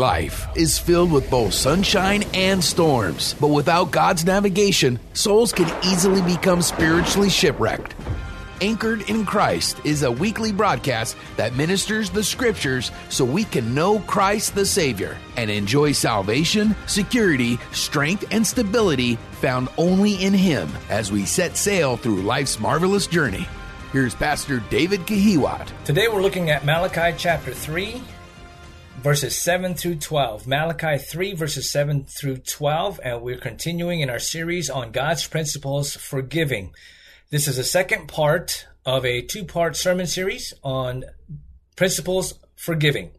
[0.00, 6.22] Life is filled with both sunshine and storms, but without God's navigation, souls can easily
[6.22, 7.94] become spiritually shipwrecked.
[8.62, 13.98] Anchored in Christ is a weekly broadcast that ministers the scriptures so we can know
[13.98, 21.12] Christ the Savior and enjoy salvation, security, strength, and stability found only in Him as
[21.12, 23.46] we set sail through life's marvelous journey.
[23.92, 25.68] Here's Pastor David Kahiwat.
[25.84, 28.00] Today we're looking at Malachi chapter 3,
[29.00, 30.46] verses 7 through 12.
[30.46, 35.96] Malachi 3, verses 7 through 12, and we're continuing in our series on God's principles
[35.96, 36.74] for giving.
[37.30, 41.04] This is the second part of a two part sermon series on
[41.76, 43.10] principles for giving.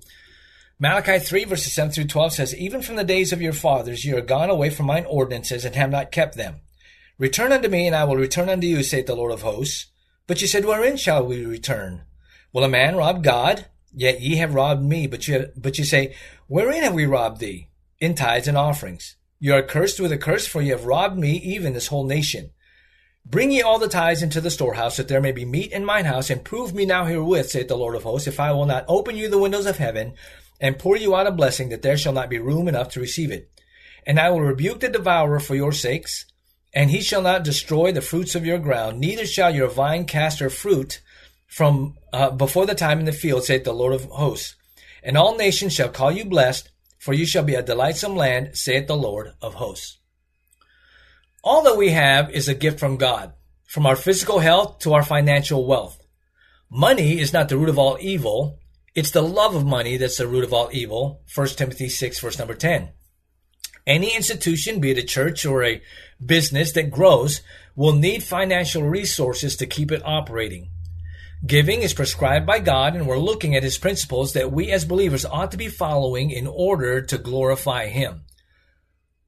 [0.79, 4.15] Malachi 3, verses 7 through 12 says, Even from the days of your fathers you
[4.15, 6.61] are gone away from mine ordinances and have not kept them.
[7.17, 9.87] Return unto me, and I will return unto you, saith the Lord of hosts.
[10.27, 12.03] But you said, Wherein shall we return?
[12.53, 13.65] Will a man rob God?
[13.93, 15.07] Yet ye have robbed me.
[15.07, 16.15] But you, but you say,
[16.47, 17.67] Wherein have we robbed thee?
[17.99, 19.15] In tithes and offerings.
[19.39, 22.51] You are cursed with a curse, for ye have robbed me, even this whole nation.
[23.25, 26.05] Bring ye all the tithes into the storehouse, that there may be meat in mine
[26.05, 28.85] house, and prove me now herewith, saith the Lord of hosts, if I will not
[28.87, 30.13] open you the windows of heaven,
[30.59, 33.31] and pour you out a blessing, that there shall not be room enough to receive
[33.31, 33.49] it.
[34.05, 36.25] And I will rebuke the devourer for your sakes,
[36.73, 40.39] and he shall not destroy the fruits of your ground, neither shall your vine cast
[40.39, 41.01] her fruit
[41.51, 44.55] from uh, before the time in the field, saith the Lord of hosts.
[45.03, 48.87] And all nations shall call you blessed, for you shall be a delightsome land, saith
[48.87, 49.97] the Lord of hosts.
[51.43, 53.33] All that we have is a gift from God,
[53.67, 56.01] from our physical health to our financial wealth.
[56.69, 58.57] Money is not the root of all evil.
[58.95, 61.21] It's the love of money that's the root of all evil.
[61.35, 62.91] 1 Timothy 6 verse number 10.
[63.85, 65.81] Any institution, be it a church or a
[66.25, 67.41] business that grows,
[67.75, 70.69] will need financial resources to keep it operating.
[71.45, 75.25] Giving is prescribed by God, and we're looking at His principles that we as believers
[75.25, 78.25] ought to be following in order to glorify Him.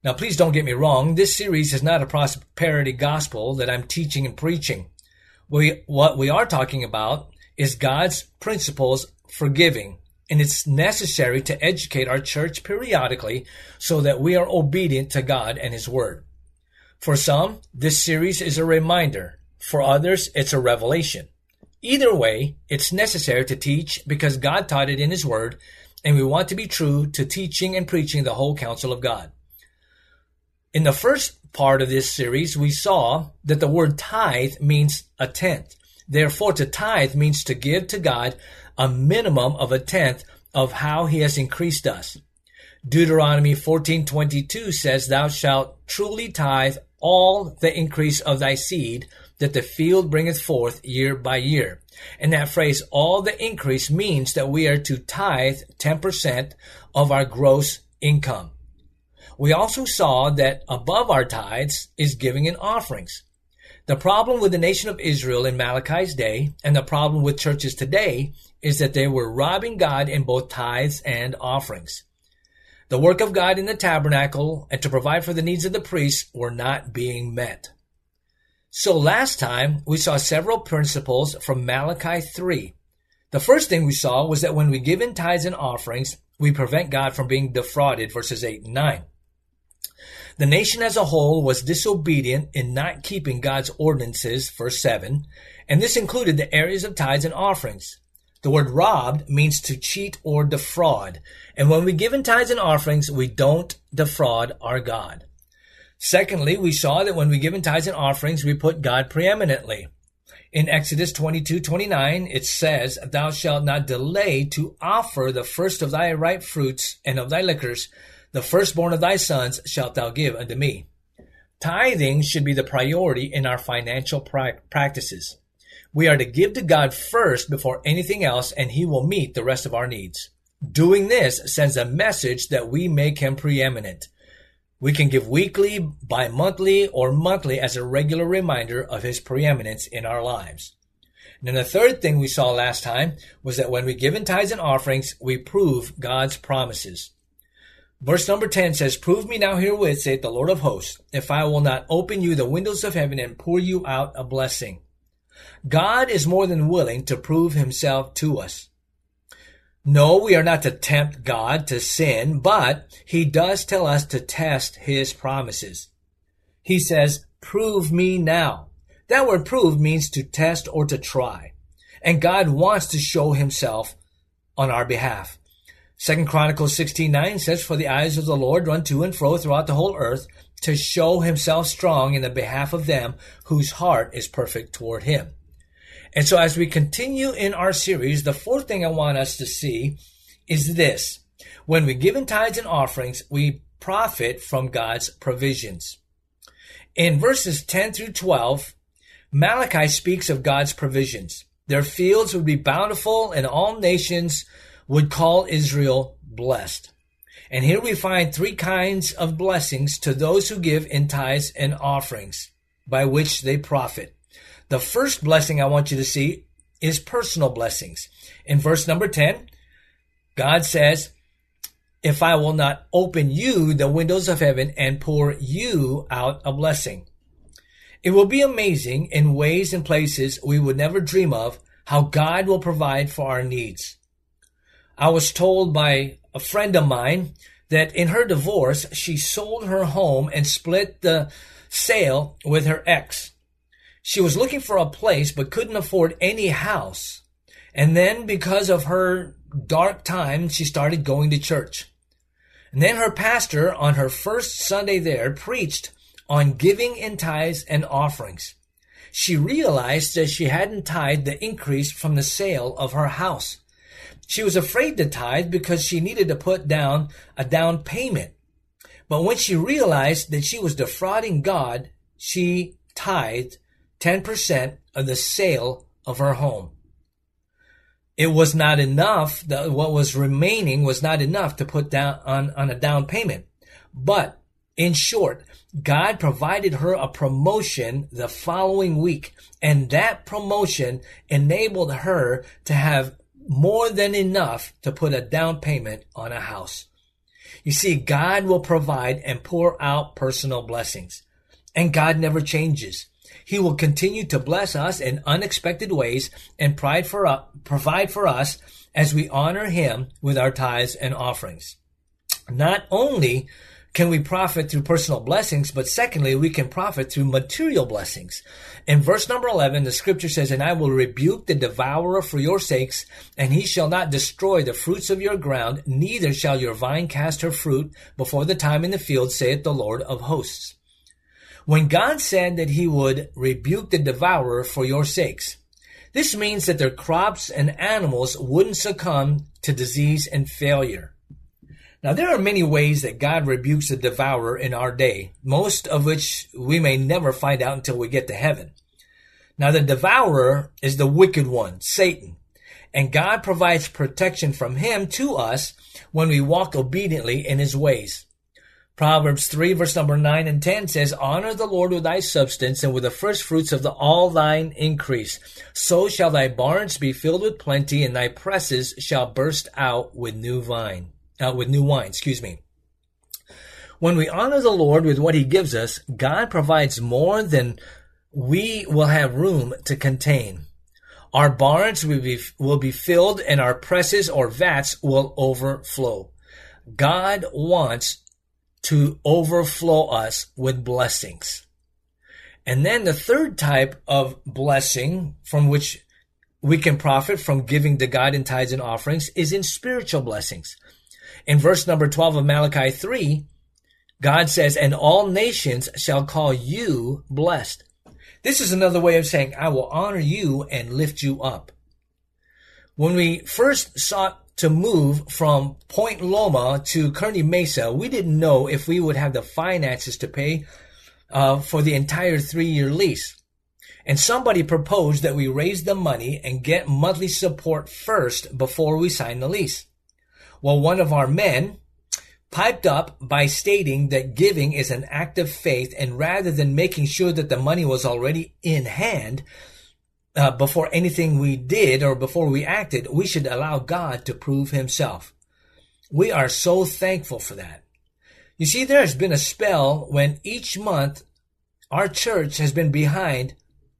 [0.04, 1.16] Now, please don't get me wrong.
[1.16, 4.90] This series is not a prosperity gospel that I'm teaching and preaching.
[5.48, 9.98] We, what we are talking about is God's principles for giving.
[10.30, 13.44] And it's necessary to educate our church periodically
[13.78, 16.24] so that we are obedient to God and His Word.
[17.00, 19.40] For some, this series is a reminder.
[19.58, 21.28] For others, it's a revelation.
[21.86, 25.58] Either way, it's necessary to teach because God taught it in His Word,
[26.02, 29.30] and we want to be true to teaching and preaching the whole counsel of God.
[30.72, 35.28] In the first part of this series, we saw that the word tithe means a
[35.28, 35.76] tenth.
[36.08, 38.34] Therefore, to tithe means to give to God
[38.78, 40.24] a minimum of a tenth
[40.54, 42.16] of how he has increased us.
[42.88, 49.06] Deuteronomy 14:22 says, "Thou shalt truly tithe all the increase of thy seed
[49.44, 51.80] that the field bringeth forth year by year."
[52.18, 56.54] And that phrase, all the increase, means that we are to tithe 10%
[56.94, 58.52] of our gross income.
[59.36, 63.22] We also saw that above our tithes is giving in offerings.
[63.86, 67.74] The problem with the nation of Israel in Malachi's day and the problem with churches
[67.74, 68.32] today
[68.62, 72.04] is that they were robbing God in both tithes and offerings.
[72.88, 75.80] The work of God in the tabernacle and to provide for the needs of the
[75.80, 77.73] priests were not being met.
[78.76, 82.74] So last time we saw several principles from Malachi 3.
[83.30, 86.50] The first thing we saw was that when we give in tithes and offerings, we
[86.50, 89.02] prevent God from being defrauded, verses 8 and 9.
[90.38, 95.24] The nation as a whole was disobedient in not keeping God's ordinances, verse 7,
[95.68, 98.00] and this included the areas of tithes and offerings.
[98.42, 101.20] The word robbed means to cheat or defraud,
[101.56, 105.26] and when we give in tithes and offerings, we don't defraud our God.
[106.04, 109.88] Secondly, we saw that when we give in tithes and offerings, we put God preeminently.
[110.52, 115.92] In Exodus 22, 29, it says, Thou shalt not delay to offer the first of
[115.92, 117.88] thy ripe fruits and of thy liquors,
[118.32, 120.84] the firstborn of thy sons shalt thou give unto me.
[121.58, 125.38] Tithing should be the priority in our financial pra- practices.
[125.94, 129.42] We are to give to God first before anything else, and He will meet the
[129.42, 130.28] rest of our needs.
[130.70, 134.08] Doing this sends a message that we make Him preeminent.
[134.84, 139.86] We can give weekly, bi monthly, or monthly as a regular reminder of His preeminence
[139.86, 140.76] in our lives.
[141.38, 144.26] And then the third thing we saw last time was that when we give in
[144.26, 147.12] tithes and offerings, we prove God's promises.
[148.02, 151.44] Verse number 10 says, Prove me now herewith, saith the Lord of hosts, if I
[151.44, 154.80] will not open you the windows of heaven and pour you out a blessing.
[155.66, 158.68] God is more than willing to prove himself to us.
[159.84, 164.20] No, we are not to tempt God to sin, but he does tell us to
[164.20, 165.88] test his promises.
[166.62, 168.68] He says, prove me now.
[169.08, 171.52] That word prove means to test or to try.
[172.00, 173.94] And God wants to show himself
[174.56, 175.38] on our behalf.
[175.98, 179.66] Second Chronicles 16:9 says, For the eyes of the Lord run to and fro throughout
[179.66, 180.26] the whole earth
[180.62, 183.14] to show himself strong in the behalf of them
[183.44, 185.28] whose heart is perfect toward him.
[186.14, 189.46] And so as we continue in our series, the fourth thing I want us to
[189.46, 189.98] see
[190.46, 191.20] is this.
[191.66, 195.98] When we give in tithes and offerings, we profit from God's provisions.
[196.94, 198.74] In verses 10 through 12,
[199.32, 201.44] Malachi speaks of God's provisions.
[201.66, 204.44] Their fields would be bountiful and all nations
[204.86, 206.92] would call Israel blessed.
[207.50, 211.74] And here we find three kinds of blessings to those who give in tithes and
[211.74, 212.50] offerings
[212.86, 214.14] by which they profit.
[214.68, 216.44] The first blessing I want you to see
[216.80, 218.08] is personal blessings.
[218.44, 219.48] In verse number 10,
[220.36, 221.10] God says,
[222.02, 226.52] If I will not open you the windows of heaven and pour you out a
[226.52, 227.06] blessing.
[228.02, 232.46] It will be amazing in ways and places we would never dream of how God
[232.46, 233.96] will provide for our needs.
[234.96, 237.34] I was told by a friend of mine
[237.70, 241.30] that in her divorce, she sold her home and split the
[241.68, 243.32] sale with her ex.
[244.06, 247.22] She was looking for a place but couldn't afford any house.
[247.74, 249.34] And then because of her
[249.66, 251.90] dark time, she started going to church.
[252.70, 255.90] And then her pastor on her first Sunday there preached
[256.28, 258.54] on giving in tithes and offerings.
[259.10, 263.60] She realized that she hadn't tithed the increase from the sale of her house.
[264.26, 268.32] She was afraid to tithe because she needed to put down a down payment.
[269.08, 273.56] But when she realized that she was defrauding God, she tithed
[274.04, 276.70] 10% of the sale of her home.
[278.18, 282.50] It was not enough, the, what was remaining was not enough to put down on,
[282.50, 283.46] on a down payment.
[283.94, 284.38] But
[284.76, 285.44] in short,
[285.82, 293.16] God provided her a promotion the following week, and that promotion enabled her to have
[293.48, 296.88] more than enough to put a down payment on a house.
[297.64, 301.22] You see, God will provide and pour out personal blessings,
[301.74, 303.06] and God never changes.
[303.44, 308.58] He will continue to bless us in unexpected ways and for provide for us
[308.94, 311.76] as we honor Him with our tithes and offerings.
[312.50, 313.48] Not only
[313.94, 318.42] can we profit through personal blessings, but secondly, we can profit through material blessings.
[318.88, 322.58] In verse number 11, the scripture says, And I will rebuke the devourer for your
[322.58, 323.06] sakes,
[323.38, 327.42] and he shall not destroy the fruits of your ground, neither shall your vine cast
[327.42, 330.74] her fruit before the time in the field, saith the Lord of hosts.
[331.66, 335.56] When God said that he would rebuke the devourer for your sakes,
[336.12, 341.14] this means that their crops and animals wouldn't succumb to disease and failure.
[342.02, 346.04] Now, there are many ways that God rebukes the devourer in our day, most of
[346.04, 348.72] which we may never find out until we get to heaven.
[349.56, 352.36] Now, the devourer is the wicked one, Satan,
[352.92, 355.72] and God provides protection from him to us
[356.12, 358.26] when we walk obediently in his ways.
[358.96, 362.94] Proverbs 3 verse number 9 and 10 says, Honor the Lord with thy substance and
[362.94, 365.40] with the first fruits of the, all thine increase.
[365.72, 370.36] So shall thy barns be filled with plenty and thy presses shall burst out with
[370.36, 371.08] new vine,
[371.40, 372.60] uh, with new wine, excuse me.
[373.98, 377.80] When we honor the Lord with what he gives us, God provides more than
[378.30, 380.66] we will have room to contain.
[381.32, 386.30] Our barns will be, will be filled and our presses or vats will overflow.
[386.94, 388.18] God wants
[388.84, 391.66] to overflow us with blessings.
[392.66, 396.04] And then the third type of blessing from which
[396.62, 400.76] we can profit from giving to God in tithes and offerings is in spiritual blessings.
[401.46, 403.44] In verse number 12 of Malachi 3,
[404.22, 407.84] God says, and all nations shall call you blessed.
[408.42, 411.72] This is another way of saying, I will honor you and lift you up.
[412.96, 418.68] When we first sought to move from Point Loma to Kearny Mesa, we didn't know
[418.68, 420.64] if we would have the finances to pay
[421.30, 423.36] uh, for the entire three year lease.
[424.06, 429.08] And somebody proposed that we raise the money and get monthly support first before we
[429.08, 429.86] sign the lease.
[430.60, 431.78] Well, one of our men
[432.50, 437.06] piped up by stating that giving is an act of faith and rather than making
[437.06, 439.42] sure that the money was already in hand,
[440.36, 444.70] uh, before anything we did or before we acted, we should allow God to prove
[444.70, 445.34] himself.
[446.10, 447.84] We are so thankful for that.
[448.56, 451.22] You see, there has been a spell when each month
[451.90, 453.54] our church has been behind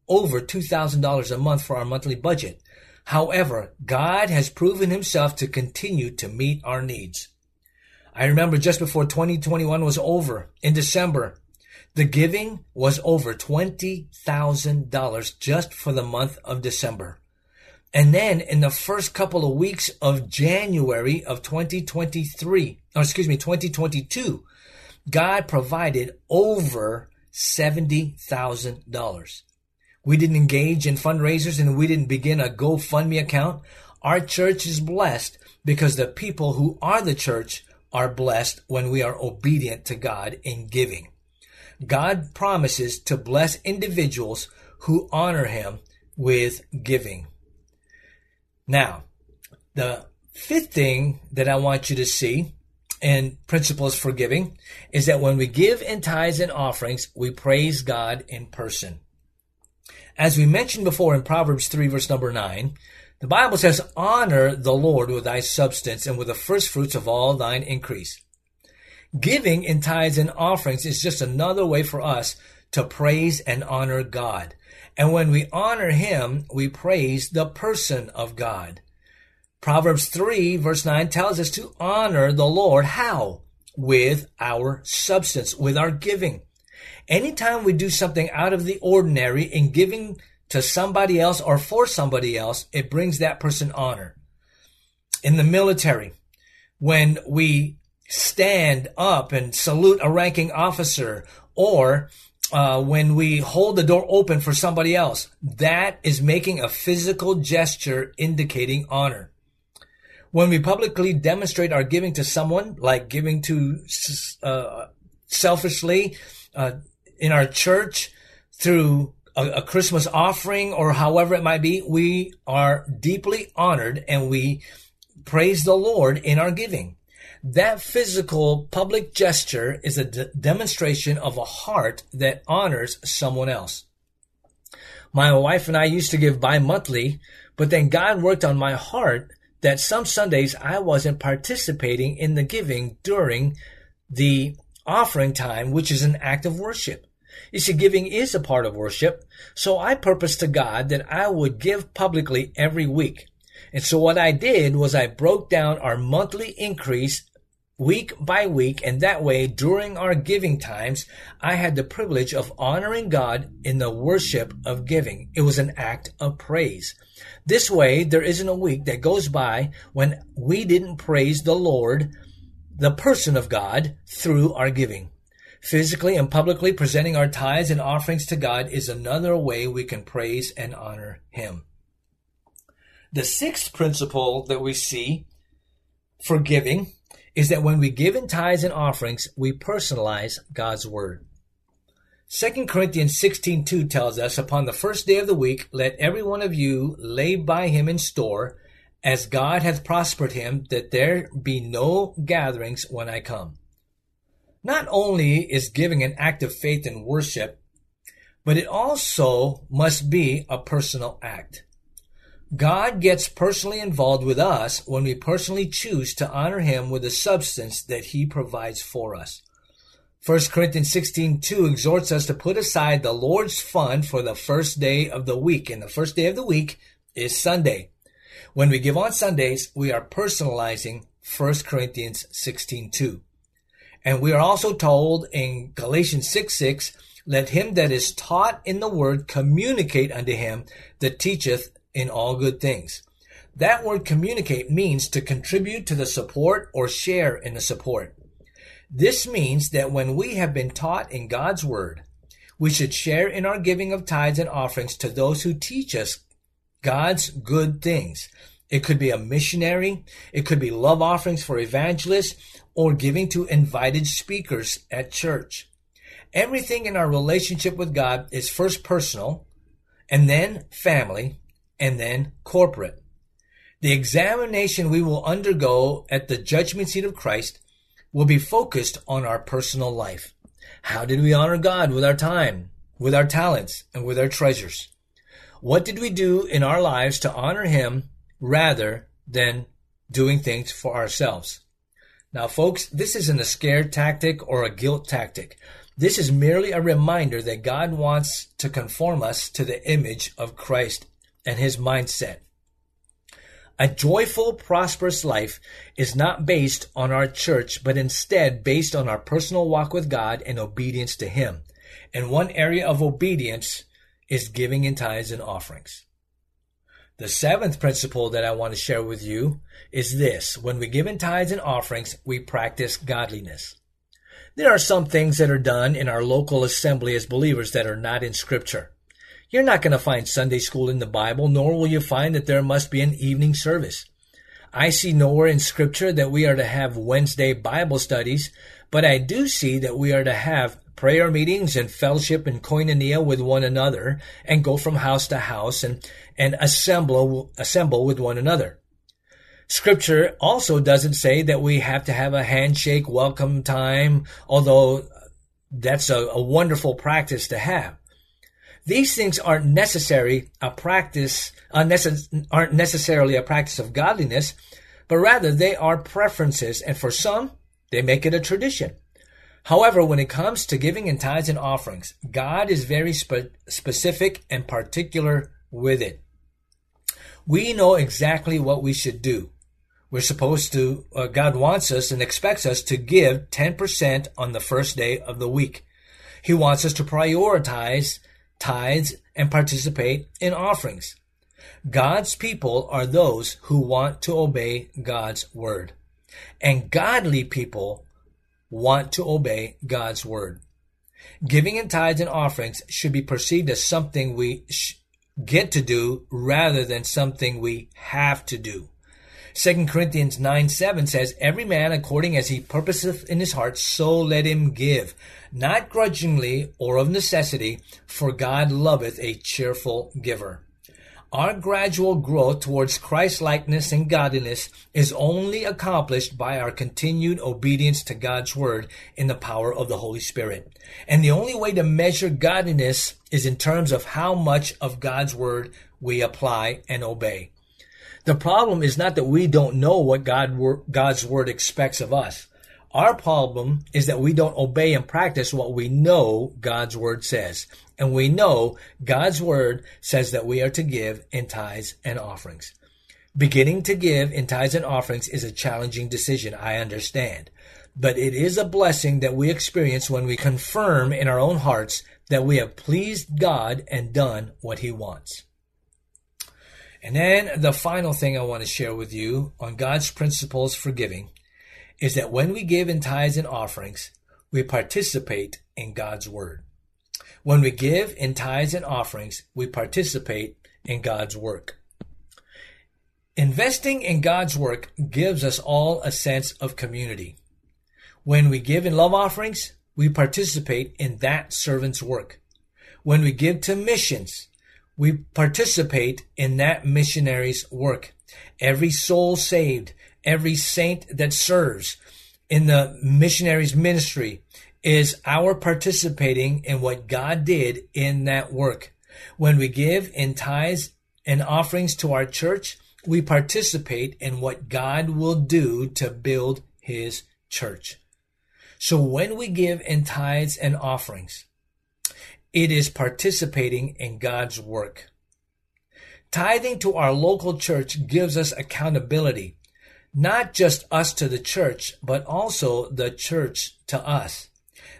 [0.09, 2.61] over $2,000 a month for our monthly budget.
[3.07, 7.29] However, God has proven himself to continue to meet our needs.
[8.14, 11.37] I remember just before 2021 was over in December,
[11.95, 17.21] the giving was over $20,000 just for the month of December.
[17.93, 23.37] And then in the first couple of weeks of January of 2023, or excuse me,
[23.37, 24.43] 2022,
[25.09, 29.43] God provided over $70,000.
[30.05, 33.63] We didn't engage in fundraisers and we didn't begin a GoFundMe account.
[34.03, 39.03] Our church is blessed because the people who are the church are blessed when we
[39.03, 41.11] are obedient to God in giving.
[41.87, 44.49] God promises to bless individuals
[44.81, 45.81] who honor him
[46.17, 47.26] with giving.
[48.67, 49.05] Now,
[49.75, 52.53] the fifth thing that I want you to see
[53.00, 54.57] in principles for giving
[54.91, 59.00] is that when we give in tithes and offerings, we praise God in person.
[60.17, 62.75] As we mentioned before in Proverbs 3 verse number 9,
[63.21, 67.09] the Bible says, honor the Lord with thy substance and with the first fruits of
[67.09, 68.24] all thine increase.
[69.18, 72.37] Giving in tithes and offerings is just another way for us
[72.73, 74.56] to praise and honor God.
[74.97, 78.80] And when we honor Him, we praise the person of God.
[79.61, 82.85] Proverbs 3 verse 9 tells us to honor the Lord.
[82.85, 83.42] How?
[83.76, 86.42] With our substance, with our giving.
[87.09, 90.16] Anytime we do something out of the ordinary in giving
[90.49, 94.16] to somebody else or for somebody else, it brings that person honor.
[95.23, 96.12] In the military,
[96.78, 102.11] when we stand up and salute a ranking officer or
[102.52, 107.37] uh, when we hold the door open for somebody else, that is making a physical
[107.37, 109.30] gesture indicating honor.
[110.30, 113.78] When we publicly demonstrate our giving to someone, like giving to
[114.42, 114.87] uh,
[115.26, 116.16] selfishly
[116.54, 116.73] uh,
[117.18, 118.12] in our church
[118.52, 124.28] through a, a Christmas offering or however it might be, we are deeply honored and
[124.28, 124.62] we
[125.25, 126.96] praise the Lord in our giving.
[127.47, 133.85] That physical public gesture is a demonstration of a heart that honors someone else.
[135.13, 137.21] My wife and I used to give bi-monthly,
[137.57, 142.45] but then God worked on my heart that some Sundays I wasn't participating in the
[142.45, 143.59] giving during
[144.09, 147.07] the offering time, which is an act of worship.
[147.53, 149.23] You see, giving is a part of worship.
[149.55, 153.27] So I purposed to God that I would give publicly every week.
[153.71, 157.23] And so what I did was I broke down our monthly increase
[157.78, 161.07] week by week, and that way, during our giving times,
[161.40, 165.31] I had the privilege of honoring God in the worship of giving.
[165.35, 166.95] It was an act of praise.
[167.45, 172.12] This way, there isn't a week that goes by when we didn't praise the Lord,
[172.76, 175.11] the person of God, through our giving.
[175.61, 180.02] Physically and publicly presenting our tithes and offerings to God is another way we can
[180.02, 181.64] praise and honor Him.
[183.12, 185.26] The sixth principle that we see
[186.23, 186.93] for giving
[187.35, 191.25] is that when we give in tithes and offerings, we personalize God's word.
[192.29, 196.43] 2 Corinthians 16:2 tells us, Upon the first day of the week, let every one
[196.43, 198.57] of you lay by him in store,
[199.03, 203.55] as God hath prospered him, that there be no gatherings when I come.
[204.62, 207.61] Not only is giving an act of faith and worship,
[208.45, 211.64] but it also must be a personal act.
[212.55, 217.11] God gets personally involved with us when we personally choose to honor him with the
[217.11, 219.43] substance that he provides for us.
[220.25, 225.11] 1 Corinthians 16:2 exhorts us to put aside the Lord's fund for the first day
[225.11, 225.69] of the week.
[225.69, 226.79] And the first day of the week
[227.15, 227.91] is Sunday.
[228.55, 233.21] When we give on Sundays, we are personalizing 1 Corinthians 16:2.
[234.05, 236.93] And we are also told in Galatians 6, 6,
[237.27, 240.65] let him that is taught in the word communicate unto him
[241.01, 243.03] that teacheth in all good things.
[243.57, 248.15] That word communicate means to contribute to the support or share in the support.
[248.91, 252.03] This means that when we have been taught in God's word,
[252.59, 256.19] we should share in our giving of tithes and offerings to those who teach us
[256.83, 258.29] God's good things.
[258.71, 263.47] It could be a missionary, it could be love offerings for evangelists, or giving to
[263.47, 265.69] invited speakers at church.
[266.33, 269.47] Everything in our relationship with God is first personal,
[270.09, 271.39] and then family,
[271.78, 273.02] and then corporate.
[273.81, 277.59] The examination we will undergo at the judgment seat of Christ
[278.12, 280.33] will be focused on our personal life.
[280.83, 284.88] How did we honor God with our time, with our talents, and with our treasures?
[285.61, 289.66] What did we do in our lives to honor Him rather than
[290.11, 291.61] doing things for ourselves?
[292.33, 295.57] Now, folks, this isn't a scare tactic or a guilt tactic.
[295.97, 300.57] This is merely a reminder that God wants to conform us to the image of
[300.57, 301.07] Christ
[301.45, 302.39] and His mindset.
[303.79, 305.59] A joyful, prosperous life
[305.97, 310.43] is not based on our church, but instead based on our personal walk with God
[310.47, 311.65] and obedience to Him.
[312.13, 313.85] And one area of obedience
[314.29, 316.05] is giving in tithes and offerings.
[317.17, 319.61] The seventh principle that I want to share with you
[319.93, 320.57] is this.
[320.57, 323.77] When we give in tithes and offerings, we practice godliness.
[324.57, 327.97] There are some things that are done in our local assembly as believers that are
[327.97, 328.94] not in scripture.
[329.54, 332.46] You're not going to find Sunday school in the Bible, nor will you find that
[332.46, 334.04] there must be an evening service.
[334.73, 338.50] I see nowhere in scripture that we are to have Wednesday Bible studies,
[338.90, 343.25] but I do see that we are to have prayer meetings and fellowship and koinonia
[343.25, 346.04] with one another and go from house to house and,
[346.37, 348.80] and assemble, assemble with one another.
[349.68, 355.04] Scripture also doesn't say that we have to have a handshake welcome time, although
[355.70, 357.96] that's a, a wonderful practice to have.
[358.87, 364.55] These things aren't necessary a practice, aren't necessarily a practice of godliness,
[365.09, 367.53] but rather they are preferences, and for some,
[367.91, 368.93] they make it a tradition.
[369.64, 374.45] However, when it comes to giving in tithes and offerings, God is very spe- specific
[374.50, 376.23] and particular with it.
[377.47, 379.50] We know exactly what we should do.
[380.11, 384.61] We're supposed to, uh, God wants us and expects us to give 10% on the
[384.61, 385.85] first day of the week.
[386.43, 388.19] He wants us to prioritize
[388.58, 391.16] tithes, and participate in offerings.
[391.88, 395.92] God's people are those who want to obey God's word.
[396.61, 398.06] And godly people
[398.70, 400.61] want to obey God's word.
[401.46, 404.64] Giving in tithes and offerings should be perceived as something we
[405.44, 408.88] get to do rather than something we have to do.
[409.54, 414.20] 2 Corinthians 9 7 says, Every man according as he purposeth in his heart, so
[414.20, 415.14] let him give,
[415.52, 420.60] not grudgingly or of necessity, for God loveth a cheerful giver.
[421.32, 428.02] Our gradual growth towards Christ likeness and godliness is only accomplished by our continued obedience
[428.04, 430.76] to God's word in the power of the Holy Spirit.
[431.06, 435.34] And the only way to measure godliness is in terms of how much of God's
[435.34, 437.50] word we apply and obey.
[438.25, 440.58] The problem is not that we don't know what God,
[440.91, 442.47] God's word expects of us.
[442.93, 447.67] Our problem is that we don't obey and practice what we know God's word says.
[447.99, 452.73] And we know God's word says that we are to give in tithes and offerings.
[453.37, 457.50] Beginning to give in tithes and offerings is a challenging decision, I understand.
[457.97, 462.04] But it is a blessing that we experience when we confirm in our own hearts
[462.30, 465.43] that we have pleased God and done what he wants.
[467.04, 470.90] And then the final thing I want to share with you on God's principles for
[470.90, 471.28] giving
[472.00, 474.10] is that when we give in tithes and offerings,
[474.50, 476.64] we participate in God's word.
[477.43, 481.78] When we give in tithes and offerings, we participate in God's work.
[483.36, 487.36] Investing in God's work gives us all a sense of community.
[488.23, 492.40] When we give in love offerings, we participate in that servant's work.
[493.02, 494.49] When we give to missions,
[494.97, 498.15] we participate in that missionary's work.
[498.61, 499.93] Every soul saved,
[500.25, 501.97] every saint that serves
[502.49, 504.43] in the missionary's ministry
[504.83, 508.95] is our participating in what God did in that work.
[509.37, 510.91] When we give in tithes
[511.25, 517.23] and offerings to our church, we participate in what God will do to build his
[517.49, 518.00] church.
[518.78, 521.47] So when we give in tithes and offerings,
[522.54, 525.10] it is participating in God's work.
[526.30, 529.56] Tithing to our local church gives us accountability,
[530.14, 534.49] not just us to the church, but also the church to us.